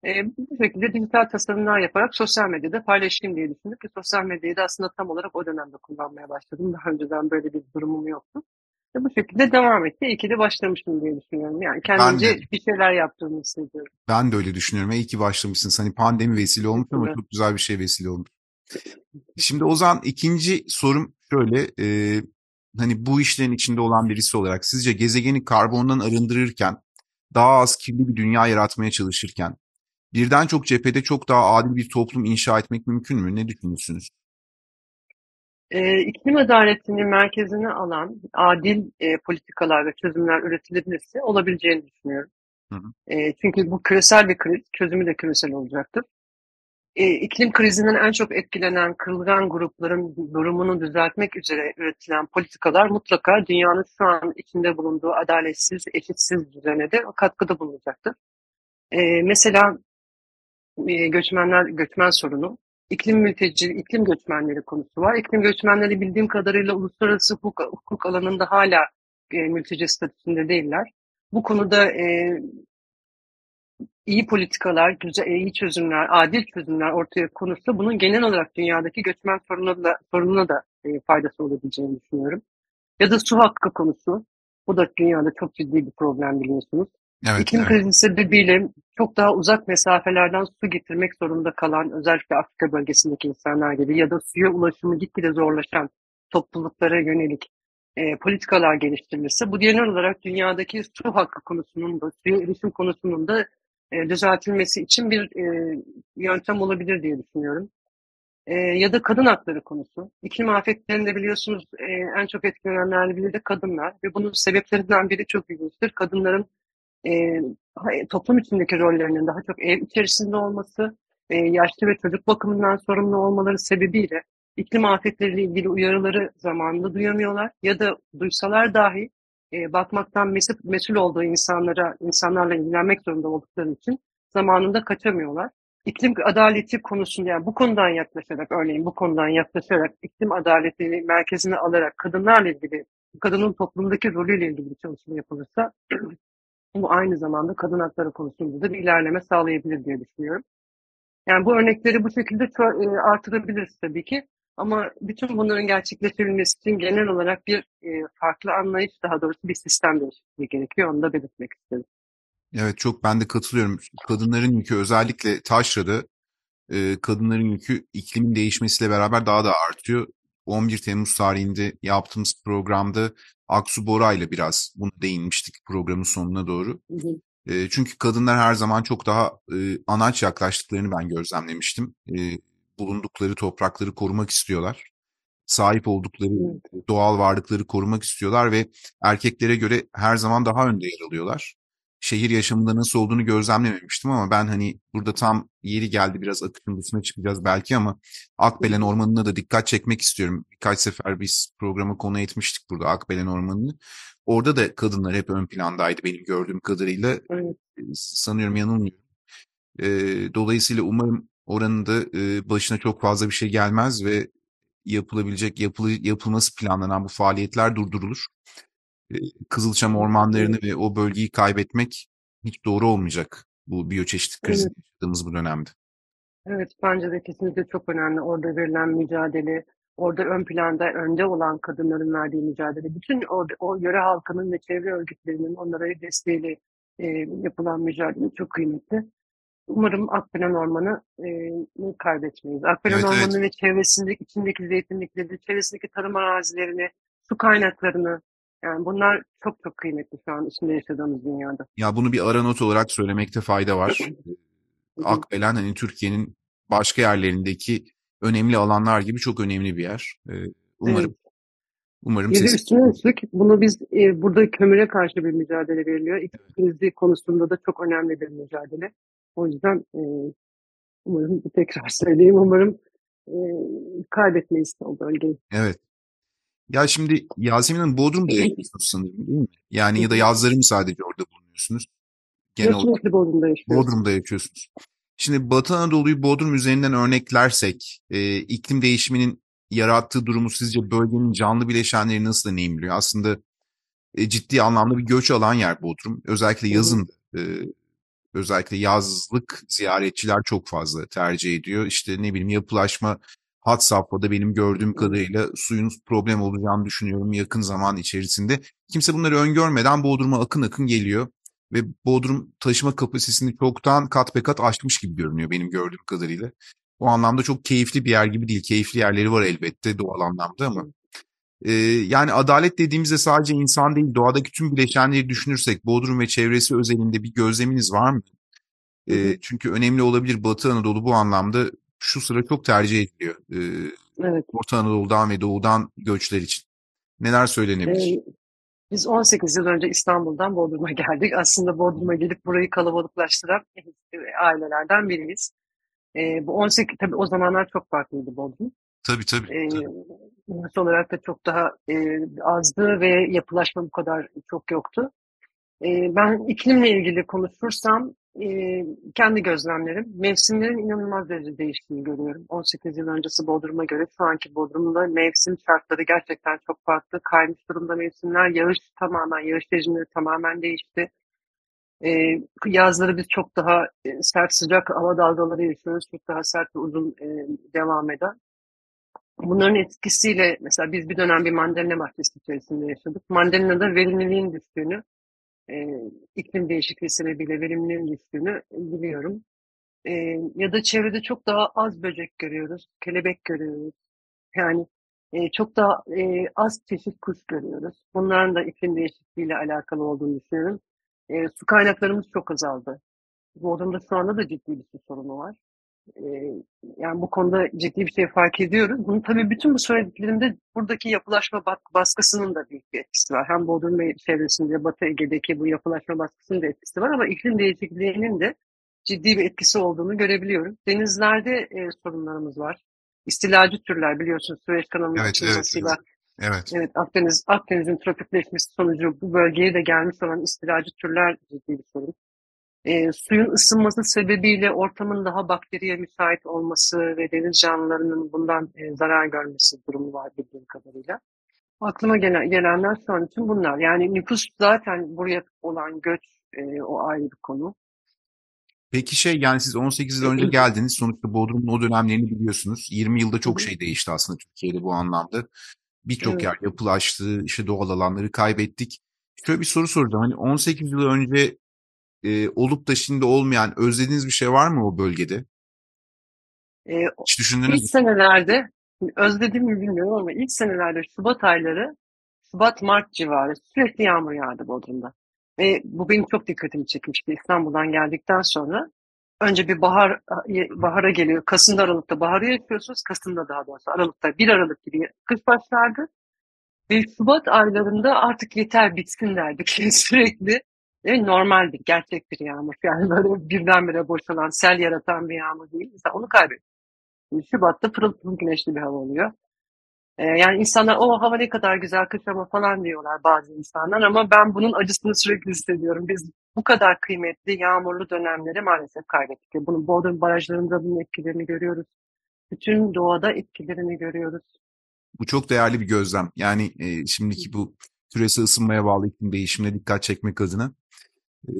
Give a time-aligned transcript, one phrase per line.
[0.04, 4.62] E, bu şekilde dijital tasarımlar yaparak sosyal medyada paylaşayım diye düşündük ki sosyal medyayı da
[4.62, 6.72] aslında tam olarak o dönemde kullanmaya başladım.
[6.72, 8.42] Daha önceden böyle bir durumum yoktu.
[8.96, 10.06] Ve bu şekilde devam etti.
[10.06, 11.62] İyi ki de başlamışım diye düşünüyorum.
[11.62, 13.92] Yani kendimce bir şeyler yaptığımı hissediyorum.
[14.08, 14.92] Ben de öyle düşünüyorum.
[14.92, 15.82] İyi ki başlamışsın.
[15.82, 18.28] Hani pandemi vesile olmuş ama çok güzel bir şey vesile olmuş.
[19.36, 21.70] Şimdi Ozan ikinci sorum şöyle.
[21.80, 22.16] E,
[22.78, 26.76] hani bu işlerin içinde olan birisi olarak sizce gezegeni karbondan arındırırken
[27.34, 29.56] daha az kirli bir dünya yaratmaya çalışırken
[30.14, 33.36] birden çok cephede çok daha adil bir toplum inşa etmek mümkün mü?
[33.36, 34.08] Ne düşünüyorsunuz?
[35.72, 42.30] E, iklim adaletini merkezine alan adil e, politikalar ve çözümler üretilebilirse olabileceğini düşünüyorum.
[42.72, 43.14] Hı hı.
[43.14, 46.04] E, çünkü bu küresel bir kriz, çözümü de küresel olacaktır.
[46.96, 53.84] E, iklim krizinden en çok etkilenen kırılgan grupların durumunu düzeltmek üzere üretilen politikalar mutlaka dünyanın
[53.98, 58.14] şu an içinde bulunduğu adaletsiz, eşitsiz düzene de katkıda bulunacaktır.
[58.90, 59.78] E, mesela
[60.88, 62.58] e, göçmenler göçmen sorunu,
[62.90, 65.14] iklim mülteci, iklim göçmenleri konusu var.
[65.14, 68.80] İklim göçmenleri bildiğim kadarıyla uluslararası hukuk, hukuk alanında hala
[69.30, 70.90] e, mülteci statüsünde değiller.
[71.32, 72.38] Bu konuda e,
[74.06, 79.84] iyi politikalar, güzel, iyi çözümler, adil çözümler ortaya konursa bunun genel olarak dünyadaki göçmen sorununa
[79.84, 82.42] da, sorununa da e, faydası olabileceğini düşünüyorum.
[83.00, 84.24] Ya da su hakkı konusu.
[84.66, 86.88] Bu da dünyada çok ciddi bir problem biliyorsunuz.
[87.28, 87.68] Evet, İklim evet.
[87.68, 93.98] krizi sebebiyle çok daha uzak mesafelerden su getirmek zorunda kalan özellikle Afrika bölgesindeki insanlar gibi
[93.98, 95.90] ya da suya ulaşımı gitgide zorlaşan
[96.30, 97.50] topluluklara yönelik
[97.96, 103.46] e, politikalar geliştirilirse bu genel olarak dünyadaki su hakkı konusunun da suya erişim konusunun da
[103.92, 105.76] e, düzeltilmesi için bir e,
[106.16, 107.70] yöntem olabilir diye düşünüyorum.
[108.46, 110.10] E, ya da kadın hakları konusu.
[110.22, 115.50] İklim afetlerinde biliyorsunuz e, en çok etkilenenler biri de kadınlar ve bunun sebeplerinden biri çok
[115.50, 115.90] ilginçtir.
[115.90, 116.46] Kadınların
[117.06, 117.40] e,
[118.10, 120.96] toplum içindeki rollerinin daha çok ev içerisinde olması,
[121.30, 124.22] e, yaşlı ve çocuk bakımından sorumlu olmaları sebebiyle
[124.56, 129.10] iklim afetleriyle ilgili uyarıları zamanında duyamıyorlar ya da duysalar dahi
[129.52, 133.98] e, bakmaktan mesul, mesul olduğu insanlara, insanlarla ilgilenmek zorunda oldukları için
[134.32, 135.50] zamanında kaçamıyorlar.
[135.86, 141.98] İklim adaleti konusunda yani bu konudan yaklaşarak örneğin bu konudan yaklaşarak iklim adaletini merkezine alarak
[141.98, 142.84] kadınlarla ilgili
[143.20, 145.72] kadının toplumdaki rolüyle ilgili bir çalışma yapılırsa
[146.76, 150.42] bu aynı zamanda kadın hakları konusunda da bir ilerleme sağlayabilir diye düşünüyorum.
[151.28, 154.26] Yani bu örnekleri bu şekilde e, artırabiliriz tabii ki.
[154.56, 160.00] Ama bütün bunların gerçekleştirilmesi için genel olarak bir e, farklı anlayış, daha doğrusu bir sistem
[160.00, 160.88] değişikliği gerekiyor.
[160.88, 161.84] Onu da belirtmek istedim.
[162.54, 163.78] Evet çok ben de katılıyorum.
[164.08, 166.02] Kadınların yükü özellikle taşrada
[166.70, 170.06] e, kadınların yükü iklimin değişmesiyle beraber daha da artıyor.
[170.46, 173.10] 11 Temmuz tarihinde yaptığımız programda
[173.52, 176.80] Aksu Bora ile biraz bunu değinmiştik programın sonuna doğru.
[176.90, 177.20] Hı hı.
[177.54, 181.94] E, çünkü kadınlar her zaman çok daha e, anaç yaklaştıklarını ben gözlemlemiştim.
[182.10, 182.38] E,
[182.78, 184.92] bulundukları toprakları korumak istiyorlar.
[185.46, 186.30] Sahip oldukları
[186.88, 188.68] doğal varlıkları korumak istiyorlar ve
[189.04, 191.54] erkeklere göre her zaman daha önde yer alıyorlar.
[192.04, 197.02] Şehir yaşamında nasıl olduğunu gözlemlememiştim ama ben hani burada tam yeri geldi biraz akışın dışına
[197.02, 198.00] çıkacağız belki ama
[198.38, 200.44] Akbelen Ormanı'na da dikkat çekmek istiyorum.
[200.52, 203.78] Birkaç sefer biz programa konu etmiştik burada Akbelen Ormanı'nı.
[204.26, 207.18] Orada da kadınlar hep ön plandaydı benim gördüğüm kadarıyla.
[207.30, 207.56] Evet.
[207.94, 209.02] Sanıyorum yanılmıyorum.
[209.78, 209.86] E,
[210.34, 214.30] dolayısıyla umarım oranın da e, başına çok fazla bir şey gelmez ve
[214.84, 218.26] yapılabilecek, yapılı, yapılması planlanan bu faaliyetler durdurulur.
[219.12, 222.06] E, Kızılçam ormanlarını ve o bölgeyi kaybetmek
[222.44, 224.76] hiç doğru olmayacak bu biyoçeşitlik krizi Evet.
[224.76, 225.70] yaşadığımız bu dönemde.
[226.46, 228.20] Evet, bence de kesinlikle çok önemli.
[228.20, 229.64] Orada verilen mücadele,
[229.96, 234.92] orada ön planda önde olan kadınların verdiği mücadele, bütün o, o yöre halkının ve çevre
[234.92, 236.56] örgütlerinin onlara desteğiyle
[236.98, 237.06] e,
[237.42, 239.04] yapılan mücadele çok kıymetli.
[239.66, 241.50] Umarım Akbelen Ormanı e,
[241.98, 242.64] kaybetmeyiz.
[242.64, 243.26] Akbelen Evet, evet.
[243.26, 246.88] Ormanı ve çevresindeki, içindeki zeytinlikleri, çevresindeki tarım arazilerini,
[247.28, 248.20] su kaynaklarını,
[248.62, 251.66] yani bunlar çok çok kıymetli şu an içinde yaşadığımız dünyada.
[251.76, 253.98] Ya bunu bir ara not olarak söylemekte fayda var.
[254.26, 255.04] Hı.
[255.04, 256.36] Akbelen hani Türkiye'nin
[256.70, 257.84] başka yerlerindeki
[258.22, 260.14] önemli alanlar gibi çok önemli bir yer.
[260.30, 260.32] E,
[260.80, 261.16] Umarım Evet.
[262.04, 266.16] umarım Bir ses üstüne üstlük bunu biz e, burada kömüre karşı bir mücadele veriliyor.
[266.16, 268.92] İklim krizi konusunda da çok önemli bir mücadele.
[269.36, 270.00] O yüzden e,
[271.04, 272.78] umarım tekrar söyleyeyim umarım
[273.28, 273.36] e,
[274.10, 275.38] kaybetmeyiz o bölgeyi.
[275.52, 275.76] Evet.
[276.72, 279.46] Ya şimdi Yasemin Hanım Bodrum'da yaşıyorsunuz sanırım değil mi?
[279.70, 281.86] Yani ya da yazları mı sadece orada bulunuyorsunuz?
[282.54, 283.86] Genel olarak Bodrum'da yaşıyoruz.
[283.86, 284.68] Bodrum'da yaşıyorsunuz.
[285.16, 292.24] Şimdi Batı Anadolu'yu Bodrum üzerinden örneklersek, e, iklim değişiminin yarattığı durumu sizce bölgenin canlı bileşenleri
[292.24, 292.96] nasıl deneyimliyor?
[292.96, 293.36] Aslında
[294.14, 296.22] e, ciddi anlamda bir göç alan yer Bodrum.
[296.26, 297.40] Özellikle yazın e,
[298.34, 301.86] özellikle yazlık ziyaretçiler çok fazla tercih ediyor.
[301.86, 303.18] İşte ne bileyim yapılaşma
[303.62, 308.60] had safhada benim gördüğüm kadarıyla suyun problem olacağını düşünüyorum yakın zaman içerisinde.
[308.92, 311.28] Kimse bunları öngörmeden Bodrum'a akın akın geliyor.
[311.72, 316.50] Ve Bodrum taşıma kapasitesini çoktan kat be kat aşmış gibi görünüyor benim gördüğüm kadarıyla.
[316.98, 318.62] O anlamda çok keyifli bir yer gibi değil.
[318.62, 320.84] Keyifli yerleri var elbette doğal anlamda ama.
[321.64, 321.72] e,
[322.08, 327.34] yani adalet dediğimizde sadece insan değil doğadaki tüm bileşenleri düşünürsek Bodrum ve çevresi özelinde bir
[327.34, 328.22] gözleminiz var mı?
[329.10, 331.70] E, çünkü önemli olabilir Batı Anadolu bu anlamda
[332.02, 333.34] şu sıra çok tercih ediliyor.
[333.52, 333.58] E,
[334.18, 334.44] Evet.
[334.52, 336.64] Orta Anadolu'dan ve Doğu'dan göçler için.
[337.20, 338.18] Neler söylenebilir?
[338.18, 338.22] E,
[338.90, 341.32] biz 18 yıl önce İstanbul'dan Bodrum'a geldik.
[341.36, 343.60] Aslında Bodrum'a gelip burayı kalabalıklaştıran
[344.42, 345.52] ailelerden biriyiz.
[346.16, 348.72] E, bu 18 tabii o zamanlar çok farklıydı Bodrum.
[349.06, 349.54] Tabii tabii.
[349.54, 349.86] E, tabii.
[350.48, 355.10] nüfus olarak da çok daha e, azdı ve yapılaşma bu kadar çok yoktu.
[355.84, 358.46] E, ben iklimle ilgili konuşursam e,
[359.14, 362.44] kendi gözlemlerim, mevsimlerin inanılmaz derecede değiştiğini görüyorum.
[362.48, 367.20] 18 yıl öncesi Bodrum'a göre şu anki Bodrum'da mevsim şartları gerçekten çok farklı.
[367.24, 371.10] Kaymış durumda mevsimler, yağış tamamen, yağış rejimleri tamamen değişti.
[372.04, 372.10] E,
[372.66, 376.04] yazları biz çok daha e, sert sıcak hava dalgaları yaşıyoruz.
[376.10, 377.26] Çok daha sert ve uzun e,
[377.74, 378.40] devam eden.
[379.38, 383.22] Bunların etkisiyle mesela biz bir dönem bir mandalina bahçesi içerisinde yaşadık.
[383.30, 385.02] Mandalina'da verimliliğin düştüğünü,
[385.70, 385.74] e,
[386.36, 389.44] iklim değişikliği sebebiyle verimliliğin düştüğünü biliyorum.
[390.04, 390.12] E,
[390.54, 393.94] ya da çevrede çok daha az böcek görüyoruz, kelebek görüyoruz.
[394.56, 394.86] Yani
[395.32, 398.02] e, çok daha e, az çeşit kuş görüyoruz.
[398.14, 400.80] Bunların da iklim değişikliğiyle alakalı olduğunu düşünüyorum.
[401.28, 403.00] E, su kaynaklarımız çok azaldı.
[403.56, 405.56] Bodrum'da şu anda da ciddi bir su sorunu var.
[406.96, 409.06] Yani bu konuda ciddi bir şey fark ediyoruz.
[409.06, 411.62] Bunu tabii bütün bu söylediklerimde buradaki yapılaşma
[411.94, 413.46] baskısının da büyük bir etkisi var.
[413.48, 418.40] Hem Bodrum ve çevresinde Batı Ege'deki bu yapılaşma baskısının da etkisi var ama iklim değişikliğinin
[418.40, 418.54] de
[419.04, 420.76] ciddi bir etkisi olduğunu görebiliyorum.
[420.88, 422.82] Denizlerde e, sorunlarımız var.
[423.26, 425.74] İstilacı türler biliyorsunuz Süveyş kanalının Evet, evet,
[426.40, 426.72] Evet.
[426.74, 432.14] evet Akdeniz Akdeniz'in tropikleşmesi sonucu bu bölgeye de gelmiş olan istilacı türler ciddi bir sorun.
[432.84, 439.26] E, suyun ısınması sebebiyle ortamın daha bakteriye müsait olması ve deniz canlılarının bundan e, zarar
[439.26, 441.18] görmesi durumu var bildiğim kadarıyla.
[441.80, 443.78] Aklıma gelen, gelenler şu an için bunlar.
[443.78, 446.20] Yani nüfus zaten buraya olan göç
[446.52, 447.74] e, o ayrı bir konu.
[448.90, 450.92] Peki şey yani siz 18 yıl önce geldiniz.
[450.92, 452.88] Sonuçta Bodrum'un o dönemlerini biliyorsunuz.
[452.90, 455.46] 20 yılda çok şey değişti aslında Türkiye'de bu anlamda.
[456.04, 456.42] Birçok Evet.
[456.42, 459.00] yer yapılaştı, işte doğal alanları kaybettik.
[459.46, 460.22] Şöyle bir soru soracağım.
[460.22, 461.58] Hani 18 yıl önce
[462.22, 465.44] e, olup da şimdi olmayan özlediğiniz bir şey var mı o bölgede?
[466.88, 467.88] E, Hiç düşündünüz ilk mü?
[467.88, 468.70] senelerde
[469.16, 471.96] özledim mi bilmiyorum ama ilk senelerde Şubat ayları
[472.52, 475.12] Şubat-Mart civarı sürekli yağmur yağdı Bodrum'da.
[475.58, 478.90] Ve bu benim çok dikkatimi çekmişti İstanbul'dan geldikten sonra.
[479.40, 480.20] Önce bir bahar
[480.70, 481.42] bahara geliyor.
[481.46, 483.02] Kasım'da Aralık'ta baharı yaşıyorsunuz.
[483.02, 486.08] Kasım'da daha doğrusu Aralık'ta 1 Aralık gibi kış başlardı.
[486.90, 490.60] Ve Şubat aylarında artık yeter bitsin derdik sürekli.
[491.04, 492.74] Ve normaldir, gerçek bir yağmur.
[492.84, 495.90] Yani böyle birdenbire boşalan, sel yaratan bir yağmur değil.
[495.92, 496.72] Mesela onu kaybettik.
[497.50, 499.32] Şubat'ta pırıl pırıl güneşli bir hava oluyor.
[500.18, 504.30] Ee, yani insanlar o hava ne kadar güzel kış ama falan diyorlar bazı insanlar ama
[504.30, 506.08] ben bunun acısını sürekli hissediyorum.
[506.08, 509.54] Biz bu kadar kıymetli yağmurlu dönemleri maalesef kaybettik.
[509.54, 511.86] Bunun Bodrum barajlarında bunun etkilerini görüyoruz.
[512.52, 514.42] Bütün doğada etkilerini görüyoruz.
[515.18, 516.30] Bu çok değerli bir gözlem.
[516.36, 517.74] Yani e, şimdiki bu
[518.14, 520.72] küresel ısınmaya bağlı iklim değişimine dikkat çekmek adına.
[521.48, 521.54] E,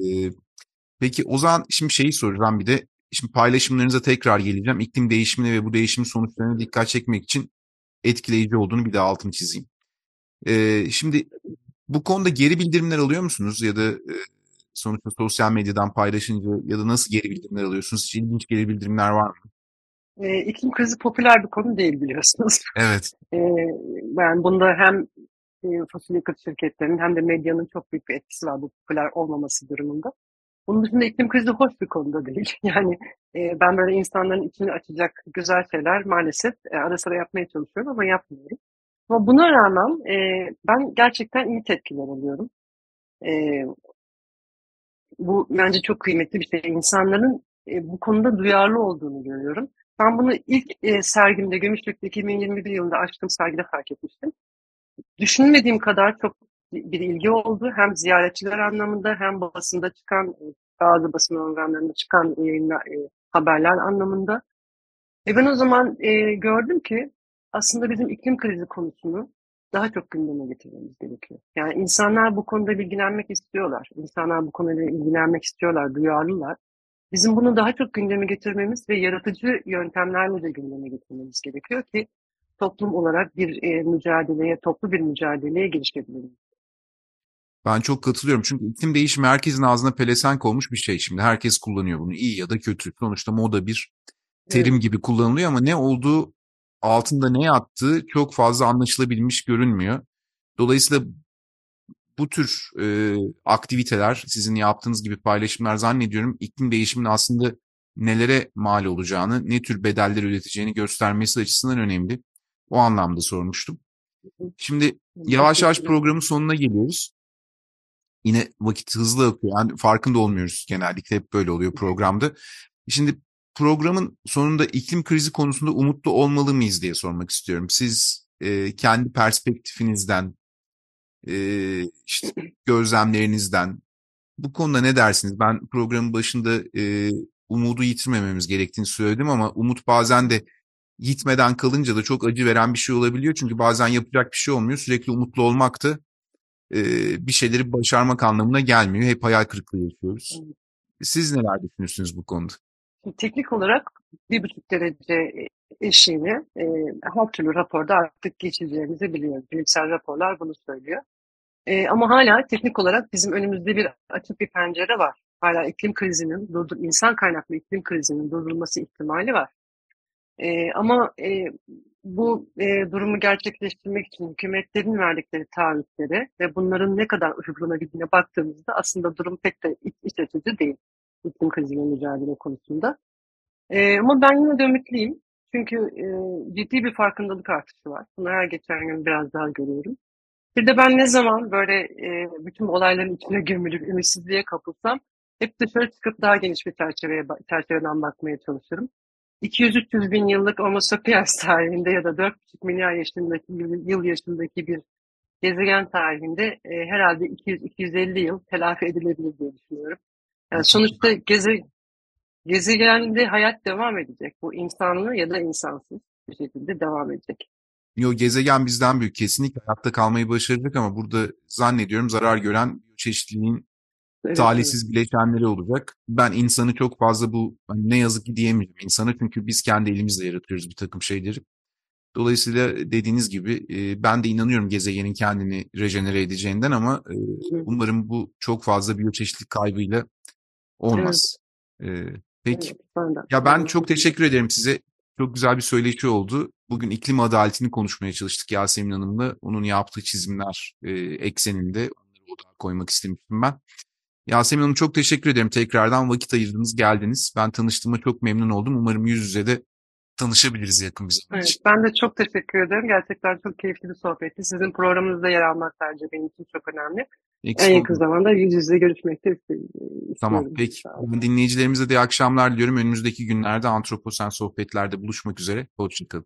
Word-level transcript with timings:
peki 0.99 1.23
o 1.25 1.37
zaman 1.37 1.65
şimdi 1.69 1.93
şeyi 1.93 2.13
soracağım 2.13 2.59
bir 2.59 2.65
de. 2.65 2.87
Şimdi 3.11 3.31
paylaşımlarınıza 3.31 4.01
tekrar 4.01 4.39
geleceğim. 4.39 4.79
İklim 4.79 5.09
değişimine 5.09 5.53
ve 5.53 5.65
bu 5.65 5.73
değişimin 5.73 6.05
sonuçlarına 6.05 6.59
dikkat 6.59 6.87
çekmek 6.87 7.23
için 7.23 7.51
etkileyici 8.03 8.55
olduğunu 8.55 8.85
bir 8.85 8.93
daha 8.93 9.05
altını 9.05 9.31
çizeyim. 9.31 9.67
E, 10.45 10.85
şimdi 10.89 11.27
bu 11.89 12.03
konuda 12.03 12.29
geri 12.29 12.59
bildirimler 12.59 12.97
alıyor 12.97 13.21
musunuz? 13.21 13.61
Ya 13.61 13.75
da 13.75 13.91
e, 13.91 14.15
sonuçta 14.73 15.09
sosyal 15.17 15.51
medyadan 15.51 15.93
paylaşınca 15.93 16.49
ya 16.65 16.79
da 16.79 16.87
nasıl 16.87 17.11
geri 17.11 17.29
bildirimler 17.29 17.63
alıyorsunuz? 17.63 18.03
Hiç 18.05 18.15
ilginç 18.15 18.47
geri 18.47 18.69
bildirimler 18.69 19.09
var 19.09 19.27
mı? 19.27 19.51
Ee, 20.17 20.39
iklim 20.39 20.71
krizi 20.71 20.97
popüler 20.97 21.43
bir 21.43 21.49
konu 21.49 21.77
değil 21.77 22.01
biliyorsunuz. 22.01 22.59
Evet. 22.77 23.11
Ee, 23.33 23.37
ben 24.03 24.43
bunda 24.43 24.65
hem 24.77 25.07
e, 25.63 25.85
fosil 25.91 26.15
yakıt 26.15 26.39
şirketlerinin 26.39 26.97
hem 26.97 27.15
de 27.15 27.21
medyanın 27.21 27.69
çok 27.73 27.91
büyük 27.91 28.07
bir 28.07 28.15
etkisi 28.15 28.45
var 28.45 28.61
bu 28.61 28.69
popüler 28.69 29.09
olmaması 29.13 29.69
durumunda. 29.69 30.11
Bunun 30.67 30.83
dışında 30.83 31.05
iklim 31.05 31.29
krizi 31.29 31.49
hoş 31.51 31.81
bir 31.81 31.87
konuda 31.87 32.25
değil. 32.25 32.53
Yani 32.63 32.97
e, 33.35 33.59
ben 33.59 33.77
böyle 33.77 33.95
insanların 33.95 34.41
içini 34.41 34.71
açacak 34.71 35.11
güzel 35.33 35.63
şeyler 35.71 36.05
maalesef 36.05 36.53
e, 36.71 36.77
ara 36.77 36.97
sıra 36.97 37.15
yapmaya 37.15 37.47
çalışıyorum 37.47 37.91
ama 37.91 38.05
yapmıyorum. 38.05 38.57
Ama 39.09 39.27
buna 39.27 39.51
rağmen 39.51 40.09
e, 40.13 40.47
ben 40.67 40.93
gerçekten 40.95 41.49
iyi 41.49 41.63
tepkiler 41.63 42.03
alıyorum. 42.03 42.49
E, 43.25 43.31
bu 45.19 45.47
bence 45.49 45.81
çok 45.81 45.99
kıymetli 45.99 46.39
bir 46.39 46.45
şey. 46.45 46.71
İnsanların 46.71 47.43
e, 47.67 47.87
bu 47.87 47.99
konuda 47.99 48.37
duyarlı 48.37 48.79
olduğunu 48.79 49.23
görüyorum. 49.23 49.69
Ben 49.99 50.17
bunu 50.17 50.33
ilk 50.47 50.65
e, 50.83 51.01
sergimde, 51.01 51.57
Gümüşlük'te 51.57 52.07
2021 52.07 52.71
yılında 52.71 52.97
açtığım 52.97 53.29
sergide 53.29 53.63
fark 53.71 53.91
etmiştim. 53.91 54.31
Düşünmediğim 55.19 55.77
kadar 55.77 56.17
çok 56.17 56.35
bir 56.73 56.99
ilgi 56.99 57.31
oldu. 57.31 57.71
Hem 57.75 57.95
ziyaretçiler 57.95 58.59
anlamında 58.59 59.15
hem 59.19 59.41
basında 59.41 59.89
çıkan, 59.89 60.35
bazı 60.81 61.13
basın 61.13 61.35
organlarında 61.35 61.93
çıkan 61.93 62.35
yayınlar, 62.37 62.85
e, 62.85 63.09
haberler 63.31 63.77
anlamında. 63.77 64.41
E 65.27 65.35
ben 65.35 65.45
o 65.45 65.55
zaman 65.55 65.97
e, 65.99 66.35
gördüm 66.35 66.79
ki 66.79 67.11
aslında 67.51 67.89
bizim 67.89 68.09
iklim 68.09 68.37
krizi 68.37 68.65
konusunu 68.65 69.29
daha 69.73 69.91
çok 69.91 70.11
gündeme 70.11 70.45
getirmemiz 70.45 70.97
gerekiyor. 71.01 71.39
Yani 71.55 71.73
insanlar 71.73 72.35
bu 72.35 72.45
konuda 72.45 72.79
bilgilenmek 72.79 73.31
istiyorlar. 73.31 73.89
İnsanlar 73.95 74.45
bu 74.45 74.51
konuyla 74.51 74.83
ilgilenmek 74.83 75.43
istiyorlar, 75.43 75.95
duyarlılar. 75.95 76.57
Bizim 77.11 77.35
bunu 77.35 77.55
daha 77.55 77.73
çok 77.73 77.93
gündeme 77.93 78.25
getirmemiz 78.25 78.89
ve 78.89 78.97
yaratıcı 78.97 79.61
yöntemlerle 79.65 80.43
de 80.43 80.51
gündeme 80.51 80.89
getirmemiz 80.89 81.41
gerekiyor 81.41 81.83
ki 81.83 82.07
toplum 82.63 82.93
olarak 82.93 83.37
bir 83.37 83.63
e, 83.63 83.83
mücadeleye, 83.83 84.59
toplu 84.63 84.91
bir 84.91 84.99
mücadeleye 84.99 85.67
girişebilelim. 85.67 86.37
Ben 87.65 87.79
çok 87.79 88.03
katılıyorum. 88.03 88.41
Çünkü 88.45 88.65
iklim 88.65 88.95
değişimi 88.95 89.27
herkesin 89.27 89.63
ağzına 89.63 89.91
pelesenk 89.91 90.45
olmuş 90.45 90.71
bir 90.71 90.77
şey 90.77 90.99
şimdi. 90.99 91.21
Herkes 91.21 91.57
kullanıyor 91.57 91.99
bunu 91.99 92.13
iyi 92.13 92.39
ya 92.39 92.49
da 92.49 92.59
kötü. 92.59 92.91
Sonuçta 92.99 93.31
moda 93.31 93.67
bir 93.67 93.91
terim 94.49 94.79
gibi 94.79 95.01
kullanılıyor 95.01 95.47
ama 95.47 95.61
ne 95.61 95.75
olduğu 95.75 96.33
altında 96.81 97.29
ne 97.29 97.43
yattığı 97.43 98.05
çok 98.07 98.33
fazla 98.33 98.65
anlaşılabilmiş 98.65 99.43
görünmüyor. 99.43 100.05
Dolayısıyla 100.57 101.05
bu 102.19 102.29
tür 102.29 102.69
e, 102.81 103.15
aktiviteler, 103.45 104.23
sizin 104.27 104.55
yaptığınız 104.55 105.03
gibi 105.03 105.17
paylaşımlar 105.17 105.75
zannediyorum 105.75 106.37
iklim 106.39 106.71
değişiminin 106.71 107.09
aslında 107.09 107.55
nelere 107.95 108.51
mal 108.55 108.85
olacağını, 108.85 109.49
ne 109.49 109.61
tür 109.61 109.83
bedeller 109.83 110.23
üreteceğini 110.23 110.73
göstermesi 110.73 111.39
açısından 111.39 111.79
önemli. 111.79 112.21
O 112.69 112.77
anlamda 112.77 113.21
sormuştum. 113.21 113.79
Şimdi 114.57 114.99
yavaş 115.15 115.61
yavaş 115.61 115.81
programın 115.81 116.19
sonuna 116.19 116.55
geliyoruz. 116.55 117.13
Yine 118.25 118.51
vakit 118.61 118.95
hızlı 118.95 119.27
akıyor. 119.27 119.53
Yani 119.57 119.77
farkında 119.77 120.19
olmuyoruz 120.19 120.65
genellikle 120.69 121.15
hep 121.15 121.33
böyle 121.33 121.51
oluyor 121.51 121.75
programda. 121.75 122.33
Şimdi 122.89 123.19
programın 123.55 124.17
sonunda 124.25 124.65
iklim 124.65 125.03
krizi 125.03 125.31
konusunda 125.31 125.71
umutlu 125.71 126.11
olmalı 126.11 126.53
mıyız 126.53 126.81
diye 126.81 126.93
sormak 126.93 127.29
istiyorum. 127.29 127.69
Siz 127.69 128.25
e, 128.41 128.75
kendi 128.75 129.11
perspektifinizden, 129.11 130.35
e, 131.27 131.83
işte 132.05 132.33
gözlemlerinizden 132.65 133.79
bu 134.37 134.53
konuda 134.53 134.81
ne 134.81 134.95
dersiniz? 134.95 135.39
Ben 135.39 135.67
programın 135.67 136.13
başında 136.13 136.63
e, 136.77 137.11
umudu 137.49 137.83
yitirmememiz 137.83 138.47
gerektiğini 138.47 138.85
söyledim 138.85 139.29
ama 139.29 139.51
umut 139.51 139.87
bazen 139.87 140.29
de 140.29 140.45
gitmeden 141.03 141.57
kalınca 141.57 141.95
da 141.95 142.03
çok 142.03 142.27
acı 142.27 142.45
veren 142.45 142.73
bir 142.73 142.79
şey 142.79 142.95
olabiliyor. 142.95 143.33
Çünkü 143.33 143.57
bazen 143.57 143.87
yapacak 143.87 144.31
bir 144.31 144.37
şey 144.37 144.53
olmuyor. 144.53 144.77
Sürekli 144.77 145.11
umutlu 145.11 145.43
olmak 145.43 145.83
da 145.83 145.89
e, 146.73 146.79
bir 147.27 147.31
şeyleri 147.31 147.73
başarmak 147.73 148.23
anlamına 148.23 148.59
gelmiyor. 148.59 149.05
Hep 149.05 149.23
hayal 149.23 149.43
kırıklığı 149.43 149.79
yaşıyoruz. 149.79 150.41
Siz 151.01 151.35
neler 151.35 151.63
düşünüyorsunuz 151.63 152.17
bu 152.17 152.23
konuda? 152.23 152.53
Teknik 153.17 153.53
olarak 153.53 153.89
bir 154.29 154.43
buçuk 154.43 154.71
derece 154.71 155.47
eşiğini 155.81 156.45
e, 156.57 156.63
her 157.15 157.31
türlü 157.33 157.55
raporda 157.55 157.95
artık 157.95 158.39
geçeceğimizi 158.39 159.13
biliyoruz. 159.13 159.45
Bilimsel 159.51 159.89
raporlar 159.89 160.39
bunu 160.39 160.53
söylüyor. 160.65 161.01
E, 161.65 161.87
ama 161.87 162.09
hala 162.09 162.47
teknik 162.47 162.79
olarak 162.79 163.13
bizim 163.13 163.31
önümüzde 163.31 163.75
bir 163.75 163.87
açık 164.09 164.39
bir 164.39 164.47
pencere 164.47 164.97
var. 164.99 165.19
Hala 165.41 165.65
iklim 165.65 165.93
krizinin, 165.93 166.53
durdur, 166.53 166.77
insan 166.77 167.15
kaynaklı 167.15 167.55
iklim 167.55 167.83
krizinin 167.83 168.31
durdurulması 168.31 168.81
ihtimali 168.81 169.33
var. 169.33 169.49
E, 170.39 170.71
ama 170.71 171.13
e, 171.19 171.45
bu 172.03 172.49
e, 172.57 172.91
durumu 172.91 173.19
gerçekleştirmek 173.19 174.07
için 174.07 174.29
hükümetlerin 174.29 174.97
verdikleri 174.97 175.45
taahhütleri 175.55 176.27
ve 176.39 176.55
bunların 176.55 176.97
ne 176.97 177.07
kadar 177.07 177.33
uygulanabildiğine 177.47 178.11
baktığımızda 178.11 178.73
aslında 178.75 179.17
durum 179.17 179.37
pek 179.37 179.63
de 179.63 179.75
iç, 179.81 179.95
iç 180.03 180.19
açıcı 180.19 180.59
değil 180.59 180.75
iklim 181.25 181.49
kriziyle 181.49 181.81
mücadele 181.81 182.35
konusunda. 182.39 182.97
E, 183.69 183.99
ama 183.99 184.21
ben 184.21 184.41
yine 184.41 184.59
de 184.59 184.63
ümitliyim. 184.63 185.19
Çünkü 185.55 185.75
e, 185.75 186.05
ciddi 186.55 186.83
bir 186.83 186.93
farkındalık 186.93 187.49
artışı 187.49 187.89
var. 187.89 188.05
Bunu 188.17 188.29
her 188.29 188.45
geçen 188.45 188.87
gün 188.87 189.05
biraz 189.05 189.33
daha 189.33 189.49
görüyorum. 189.49 189.97
Bir 190.57 190.67
de 190.67 190.77
ben 190.77 190.97
ne 190.97 191.07
zaman 191.07 191.51
böyle 191.51 191.75
e, 191.83 192.29
bütün 192.45 192.65
olayların 192.65 193.15
içine 193.15 193.41
gömülüp 193.41 193.87
ümitsizliğe 193.87 194.43
kapılsam 194.43 194.99
hep 195.39 195.59
dışarı 195.59 195.91
çıkıp 195.91 196.21
daha 196.21 196.35
geniş 196.35 196.65
bir 196.65 196.71
çerçeveye, 196.71 197.23
çerçeveden 197.49 198.01
bakmaya 198.01 198.37
çalışırım. 198.37 198.89
200-300 199.43 200.11
bin 200.11 200.27
yıllık 200.27 200.59
Homo 200.59 200.79
sapiens 200.79 201.35
tarihinde 201.35 201.91
ya 201.91 202.03
da 202.03 202.09
4,5 202.09 202.33
milyar 202.63 202.93
yaşındaki 202.93 203.45
yıl 203.91 204.03
yaşındaki 204.03 204.67
bir 204.67 204.81
gezegen 205.41 205.89
tarihinde 205.89 206.43
e, 206.43 206.85
herhalde 206.85 207.25
200-250 207.25 208.19
yıl 208.19 208.39
telafi 208.39 208.85
edilebilir 208.85 209.37
diye 209.39 209.53
düşünüyorum. 209.53 209.97
Yani 210.53 210.65
sonuçta 210.65 211.11
geze, 211.11 211.51
gezegende 212.45 213.25
hayat 213.25 213.65
devam 213.65 213.97
edecek. 213.97 214.35
Bu 214.41 214.53
insanlı 214.53 215.15
ya 215.15 215.29
da 215.29 215.39
insansız 215.39 215.99
bir 216.29 216.35
şekilde 216.35 216.79
devam 216.79 217.11
edecek. 217.11 217.49
Yo 217.95 218.13
gezegen 218.13 218.65
bizden 218.65 218.99
büyük 218.99 219.15
kesinlikle 219.15 219.61
hayatta 219.65 219.91
kalmayı 219.91 220.29
başaracak 220.29 220.75
ama 220.75 220.95
burada 220.95 221.33
zannediyorum 221.47 222.09
zarar 222.09 222.37
gören 222.37 222.81
çeşitliliğin 222.97 223.67
Evet, 224.25 224.37
talihsiz 224.37 224.91
bileşenleri 224.91 225.47
olacak. 225.47 225.97
Ben 226.09 226.31
insanı 226.31 226.73
çok 226.73 226.99
fazla 226.99 227.33
bu 227.33 227.57
hani 227.67 227.89
ne 227.89 227.97
yazık 227.97 228.25
ki 228.25 228.35
diyemiyorum 228.35 228.75
insana 228.83 229.15
çünkü 229.19 229.47
biz 229.47 229.61
kendi 229.61 229.91
elimizle 229.91 230.25
yaratıyoruz 230.25 230.69
bir 230.69 230.75
takım 230.75 231.01
şeyleri. 231.01 231.39
Dolayısıyla 232.15 232.77
dediğiniz 232.77 233.29
gibi 233.29 233.65
e, 233.69 234.03
ben 234.03 234.23
de 234.23 234.27
inanıyorum 234.27 234.69
gezegenin 234.69 235.13
kendini 235.13 235.65
rejenere 235.75 236.21
edeceğinden 236.21 236.71
ama 236.71 237.03
e, 237.09 237.15
umarım 237.51 238.09
bu 238.09 238.33
çok 238.39 238.63
fazla 238.63 238.97
biyoçeşitlik 238.97 239.49
kaybıyla 239.49 240.05
olmaz. 240.79 241.37
E, 241.83 242.05
peki. 242.43 242.67
Evet, 242.67 242.79
ben 242.95 243.15
de. 243.15 243.19
Ya 243.31 243.45
ben 243.45 243.65
çok 243.65 243.87
teşekkür 243.87 244.23
ederim 244.23 244.49
size. 244.49 244.79
Çok 245.17 245.33
güzel 245.33 245.55
bir 245.55 245.61
söyleşi 245.61 246.07
oldu. 246.07 246.51
Bugün 246.69 246.89
iklim 246.89 247.19
adaletini 247.19 247.71
konuşmaya 247.71 248.13
çalıştık 248.13 248.51
Yasemin 248.51 248.91
Hanım'la. 248.91 249.35
Onun 249.41 249.63
yaptığı 249.63 250.01
çizimler 250.01 250.73
e, 250.83 250.91
ekseninde 251.01 251.79
onları 251.79 252.33
odağa 252.33 252.53
koymak 252.59 252.89
istemiştim 252.89 253.41
ben. 253.41 253.59
Yasemin 254.27 254.61
Hanım 254.61 254.73
çok 254.73 254.95
teşekkür 254.95 255.29
ederim. 255.29 255.49
Tekrardan 255.49 256.09
vakit 256.09 256.33
ayırdınız, 256.33 256.75
geldiniz. 256.75 257.33
Ben 257.37 257.51
tanıştığıma 257.51 257.97
çok 257.97 258.21
memnun 258.21 258.49
oldum. 258.49 258.77
Umarım 258.77 259.05
yüz 259.05 259.19
yüze 259.19 259.47
de 259.47 259.63
tanışabiliriz 260.17 260.81
yakın 260.81 261.07
bir 261.07 261.13
zaman 261.13 261.39
Evet, 261.39 261.57
ben 261.65 261.83
de 261.83 261.93
çok 262.01 262.15
teşekkür 262.15 262.67
ederim. 262.67 262.87
Gerçekten 262.87 263.39
çok 263.43 263.59
keyifli 263.59 263.89
bir 263.89 263.95
sohbetti. 263.95 264.43
Sizin 264.43 264.71
programınızda 264.71 265.29
yer 265.29 265.41
almak 265.41 265.73
bence 265.81 266.05
benim 266.13 266.27
için 266.27 266.45
çok 266.53 266.73
önemli. 266.73 267.05
Eksik 267.43 267.69
En 267.69 267.75
yakın 267.75 267.93
zamanda 267.93 268.31
yüz 268.31 268.53
yüze 268.53 268.77
görüşmek 268.77 269.25
de 269.25 269.31
istiyorum. 269.31 269.67
Tamam 270.21 270.45
peki. 270.57 270.81
Dinleyicilerimize 271.21 271.89
de 271.89 271.93
iyi 271.93 271.99
akşamlar 271.99 272.53
diliyorum. 272.53 272.77
Önümüzdeki 272.77 273.25
günlerde 273.25 273.67
Antroposen 273.67 274.29
sohbetlerde 274.29 275.01
buluşmak 275.01 275.39
üzere. 275.39 275.67
Hoşçakalın. 275.77 276.25